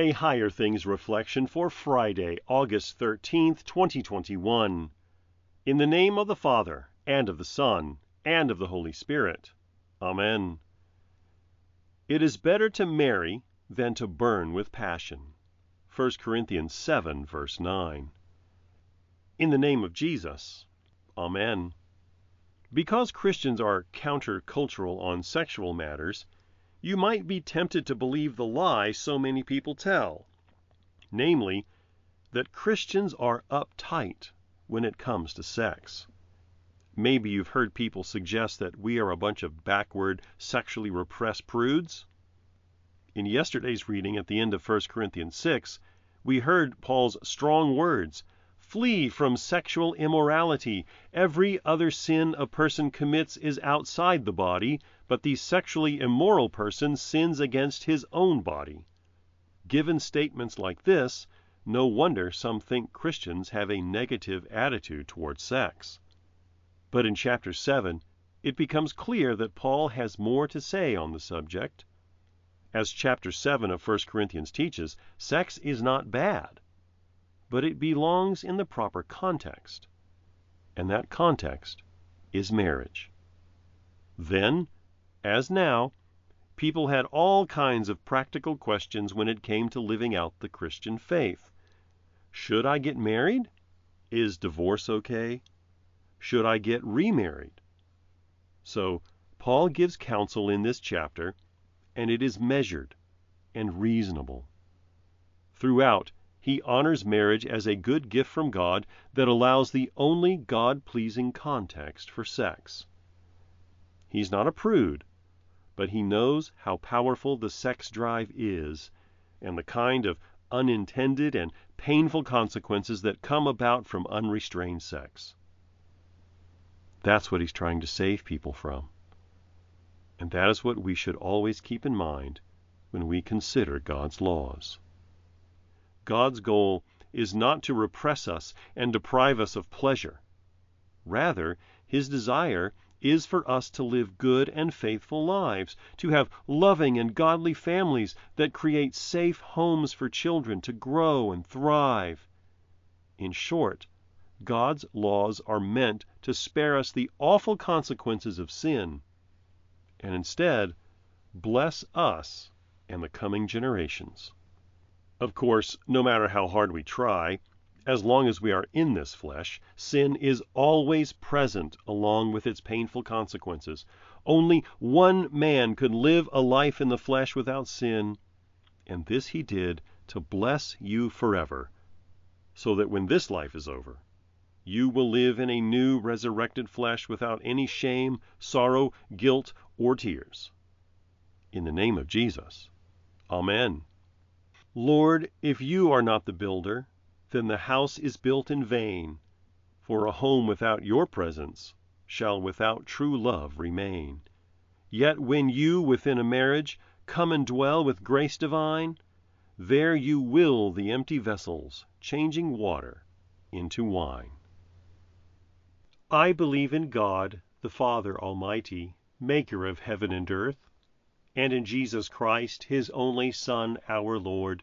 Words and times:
A 0.00 0.12
Higher 0.12 0.48
Things 0.48 0.86
Reflection 0.86 1.48
for 1.48 1.68
Friday, 1.68 2.38
August 2.46 3.00
13th, 3.00 3.64
2021. 3.64 4.92
In 5.66 5.76
the 5.76 5.88
name 5.88 6.18
of 6.18 6.28
the 6.28 6.36
Father, 6.36 6.90
and 7.04 7.28
of 7.28 7.36
the 7.36 7.44
Son, 7.44 7.98
and 8.24 8.52
of 8.52 8.58
the 8.58 8.68
Holy 8.68 8.92
Spirit. 8.92 9.50
Amen. 10.00 10.60
It 12.06 12.22
is 12.22 12.36
better 12.36 12.70
to 12.70 12.86
marry 12.86 13.42
than 13.68 13.92
to 13.94 14.06
burn 14.06 14.52
with 14.52 14.70
passion. 14.70 15.34
1 15.92 16.12
Corinthians 16.20 16.72
7, 16.72 17.26
verse 17.26 17.58
9. 17.58 18.12
In 19.40 19.50
the 19.50 19.58
name 19.58 19.82
of 19.82 19.92
Jesus. 19.92 20.64
Amen. 21.16 21.74
Because 22.72 23.10
Christians 23.10 23.60
are 23.60 23.86
countercultural 23.92 25.00
on 25.00 25.24
sexual 25.24 25.74
matters, 25.74 26.24
you 26.80 26.96
might 26.96 27.26
be 27.26 27.40
tempted 27.40 27.84
to 27.84 27.94
believe 27.94 28.36
the 28.36 28.44
lie 28.44 28.92
so 28.92 29.18
many 29.18 29.42
people 29.42 29.74
tell, 29.74 30.26
namely, 31.10 31.66
that 32.30 32.52
Christians 32.52 33.14
are 33.14 33.42
uptight 33.50 34.30
when 34.68 34.84
it 34.84 34.96
comes 34.96 35.32
to 35.34 35.42
sex. 35.42 36.06
Maybe 36.94 37.30
you've 37.30 37.48
heard 37.48 37.74
people 37.74 38.04
suggest 38.04 38.58
that 38.60 38.78
we 38.78 38.98
are 38.98 39.10
a 39.10 39.16
bunch 39.16 39.42
of 39.42 39.64
backward, 39.64 40.22
sexually 40.36 40.90
repressed 40.90 41.46
prudes. 41.46 42.06
In 43.14 43.26
yesterday's 43.26 43.88
reading 43.88 44.16
at 44.16 44.26
the 44.26 44.38
end 44.38 44.54
of 44.54 44.68
1 44.68 44.80
Corinthians 44.88 45.34
6, 45.36 45.80
we 46.22 46.40
heard 46.40 46.80
Paul's 46.80 47.16
strong 47.22 47.76
words 47.76 48.22
Flee 48.68 49.08
from 49.08 49.36
sexual 49.36 49.94
immorality. 49.94 50.84
Every 51.14 51.58
other 51.64 51.90
sin 51.90 52.34
a 52.36 52.46
person 52.46 52.90
commits 52.90 53.38
is 53.38 53.58
outside 53.62 54.26
the 54.26 54.32
body, 54.32 54.78
but 55.08 55.22
the 55.22 55.34
sexually 55.34 55.98
immoral 56.00 56.50
person 56.50 56.94
sins 56.94 57.40
against 57.40 57.84
his 57.84 58.04
own 58.12 58.42
body. 58.42 58.84
Given 59.66 59.98
statements 59.98 60.58
like 60.58 60.82
this, 60.82 61.26
no 61.64 61.86
wonder 61.86 62.30
some 62.30 62.60
think 62.60 62.92
Christians 62.92 63.48
have 63.48 63.70
a 63.70 63.80
negative 63.80 64.46
attitude 64.50 65.08
toward 65.08 65.40
sex. 65.40 65.98
But 66.90 67.06
in 67.06 67.14
chapter 67.14 67.52
7, 67.52 68.02
it 68.42 68.56
becomes 68.56 68.92
clear 68.92 69.34
that 69.36 69.54
Paul 69.54 69.88
has 69.88 70.18
more 70.18 70.46
to 70.48 70.60
say 70.60 70.94
on 70.94 71.12
the 71.12 71.20
subject. 71.20 71.84
As 72.72 72.90
chapter 72.90 73.32
7 73.32 73.70
of 73.70 73.86
1 73.86 73.98
Corinthians 74.06 74.50
teaches, 74.50 74.96
sex 75.16 75.58
is 75.58 75.82
not 75.82 76.10
bad, 76.10 76.60
but 77.50 77.64
it 77.64 77.78
belongs 77.78 78.44
in 78.44 78.58
the 78.58 78.66
proper 78.66 79.02
context. 79.02 79.88
And 80.76 80.88
that 80.90 81.08
context 81.08 81.82
is 82.32 82.52
marriage. 82.52 83.10
Then, 84.16 84.68
as 85.24 85.50
now, 85.50 85.92
people 86.56 86.88
had 86.88 87.04
all 87.06 87.46
kinds 87.46 87.88
of 87.88 88.04
practical 88.04 88.56
questions 88.56 89.14
when 89.14 89.28
it 89.28 89.42
came 89.42 89.68
to 89.68 89.80
living 89.80 90.14
out 90.14 90.38
the 90.40 90.48
Christian 90.48 90.98
faith. 90.98 91.50
Should 92.30 92.66
I 92.66 92.78
get 92.78 92.96
married? 92.96 93.48
Is 94.10 94.38
divorce 94.38 94.88
okay? 94.88 95.42
Should 96.18 96.46
I 96.46 96.58
get 96.58 96.84
remarried? 96.84 97.60
So, 98.64 99.02
Paul 99.38 99.68
gives 99.68 99.96
counsel 99.96 100.50
in 100.50 100.62
this 100.62 100.80
chapter, 100.80 101.34
and 101.94 102.10
it 102.10 102.22
is 102.22 102.38
measured 102.40 102.94
and 103.54 103.80
reasonable. 103.80 104.48
Throughout, 105.54 106.12
he 106.40 106.62
honors 106.62 107.04
marriage 107.04 107.44
as 107.44 107.66
a 107.66 107.74
good 107.74 108.08
gift 108.08 108.30
from 108.30 108.50
God 108.50 108.86
that 109.14 109.28
allows 109.28 109.70
the 109.70 109.90
only 109.96 110.36
God 110.36 110.84
pleasing 110.84 111.32
context 111.32 112.10
for 112.10 112.24
sex. 112.24 112.86
He's 114.08 114.30
not 114.30 114.46
a 114.46 114.52
prude, 114.52 115.04
but 115.78 115.90
he 115.90 116.02
knows 116.02 116.50
how 116.56 116.76
powerful 116.78 117.36
the 117.36 117.48
sex 117.48 117.88
drive 117.88 118.32
is 118.34 118.90
and 119.40 119.56
the 119.56 119.62
kind 119.62 120.06
of 120.06 120.18
unintended 120.50 121.36
and 121.36 121.52
painful 121.76 122.24
consequences 122.24 123.02
that 123.02 123.22
come 123.22 123.46
about 123.46 123.86
from 123.86 124.04
unrestrained 124.08 124.82
sex. 124.82 125.36
That's 127.04 127.30
what 127.30 127.40
he's 127.40 127.52
trying 127.52 127.80
to 127.80 127.86
save 127.86 128.24
people 128.24 128.52
from. 128.52 128.88
And 130.18 130.32
that 130.32 130.48
is 130.50 130.64
what 130.64 130.80
we 130.80 130.96
should 130.96 131.14
always 131.14 131.60
keep 131.60 131.86
in 131.86 131.94
mind 131.94 132.40
when 132.90 133.06
we 133.06 133.22
consider 133.22 133.78
God's 133.78 134.20
laws. 134.20 134.80
God's 136.04 136.40
goal 136.40 136.82
is 137.12 137.36
not 137.36 137.62
to 137.62 137.72
repress 137.72 138.26
us 138.26 138.52
and 138.74 138.92
deprive 138.92 139.38
us 139.38 139.54
of 139.54 139.70
pleasure. 139.70 140.22
Rather, 141.06 141.56
his 141.86 142.08
desire 142.08 142.74
is 143.00 143.26
for 143.26 143.48
us 143.50 143.70
to 143.70 143.82
live 143.82 144.18
good 144.18 144.48
and 144.48 144.74
faithful 144.74 145.24
lives, 145.24 145.76
to 145.96 146.08
have 146.08 146.30
loving 146.46 146.98
and 146.98 147.14
godly 147.14 147.54
families 147.54 148.14
that 148.36 148.52
create 148.52 148.94
safe 148.94 149.40
homes 149.40 149.92
for 149.92 150.08
children 150.08 150.60
to 150.60 150.72
grow 150.72 151.30
and 151.30 151.46
thrive. 151.46 152.28
In 153.18 153.32
short, 153.32 153.86
God's 154.44 154.84
laws 154.92 155.40
are 155.46 155.60
meant 155.60 156.04
to 156.22 156.32
spare 156.32 156.76
us 156.76 156.92
the 156.92 157.10
awful 157.18 157.56
consequences 157.56 158.38
of 158.38 158.50
sin 158.50 159.02
and 160.00 160.14
instead 160.14 160.74
bless 161.34 161.84
us 161.94 162.50
and 162.88 163.02
the 163.02 163.08
coming 163.08 163.48
generations. 163.48 164.32
Of 165.20 165.34
course, 165.34 165.76
no 165.86 166.02
matter 166.02 166.28
how 166.28 166.46
hard 166.46 166.70
we 166.70 166.84
try, 166.84 167.40
as 167.88 168.04
long 168.04 168.28
as 168.28 168.38
we 168.38 168.52
are 168.52 168.66
in 168.74 168.92
this 168.92 169.14
flesh, 169.14 169.58
sin 169.74 170.14
is 170.16 170.42
always 170.52 171.14
present 171.14 171.74
along 171.86 172.30
with 172.30 172.46
its 172.46 172.60
painful 172.60 173.02
consequences. 173.02 173.86
Only 174.26 174.62
one 174.78 175.26
man 175.32 175.74
could 175.74 175.94
live 175.94 176.28
a 176.30 176.42
life 176.42 176.82
in 176.82 176.90
the 176.90 176.98
flesh 176.98 177.34
without 177.34 177.66
sin, 177.66 178.18
and 178.86 179.06
this 179.06 179.28
he 179.28 179.42
did 179.42 179.80
to 180.08 180.20
bless 180.20 180.76
you 180.78 181.08
forever, 181.08 181.70
so 182.52 182.74
that 182.74 182.90
when 182.90 183.06
this 183.06 183.30
life 183.30 183.54
is 183.54 183.66
over, 183.66 184.00
you 184.64 184.90
will 184.90 185.10
live 185.10 185.40
in 185.40 185.48
a 185.48 185.62
new 185.62 185.98
resurrected 185.98 186.68
flesh 186.68 187.08
without 187.08 187.40
any 187.42 187.66
shame, 187.66 188.20
sorrow, 188.38 188.92
guilt, 189.16 189.54
or 189.78 189.96
tears. 189.96 190.52
In 191.52 191.64
the 191.64 191.72
name 191.72 191.96
of 191.96 192.06
Jesus. 192.06 192.68
Amen. 193.30 193.80
Lord, 194.74 195.30
if 195.40 195.62
you 195.62 195.90
are 195.90 196.02
not 196.02 196.26
the 196.26 196.34
builder, 196.34 196.86
then 197.30 197.46
the 197.46 197.58
house 197.58 197.98
is 197.98 198.16
built 198.16 198.50
in 198.50 198.64
vain, 198.64 199.18
for 199.82 200.06
a 200.06 200.12
home 200.12 200.46
without 200.46 200.84
your 200.84 201.06
presence 201.06 201.74
shall 202.06 202.40
without 202.40 202.86
true 202.86 203.16
love 203.16 203.58
remain. 203.58 204.22
Yet 204.90 205.18
when 205.18 205.50
you 205.50 205.82
within 205.82 206.18
a 206.18 206.24
marriage 206.24 206.80
come 207.04 207.32
and 207.32 207.46
dwell 207.46 207.84
with 207.84 208.02
grace 208.02 208.38
divine, 208.38 208.98
there 209.58 209.94
you 209.94 210.20
will 210.20 210.72
the 210.72 210.90
empty 210.90 211.18
vessels, 211.18 211.84
changing 212.00 212.56
water 212.56 213.04
into 213.52 213.84
wine. 213.84 214.30
I 216.10 216.32
believe 216.32 216.72
in 216.72 216.88
God, 216.88 217.42
the 217.60 217.68
Father 217.68 218.18
Almighty, 218.18 218.96
maker 219.20 219.66
of 219.66 219.80
heaven 219.80 220.12
and 220.12 220.30
earth, 220.30 220.70
and 221.36 221.52
in 221.52 221.66
Jesus 221.66 222.08
Christ, 222.08 222.64
his 222.64 222.88
only 222.90 223.32
Son, 223.32 223.76
our 223.88 224.18
Lord, 224.18 224.62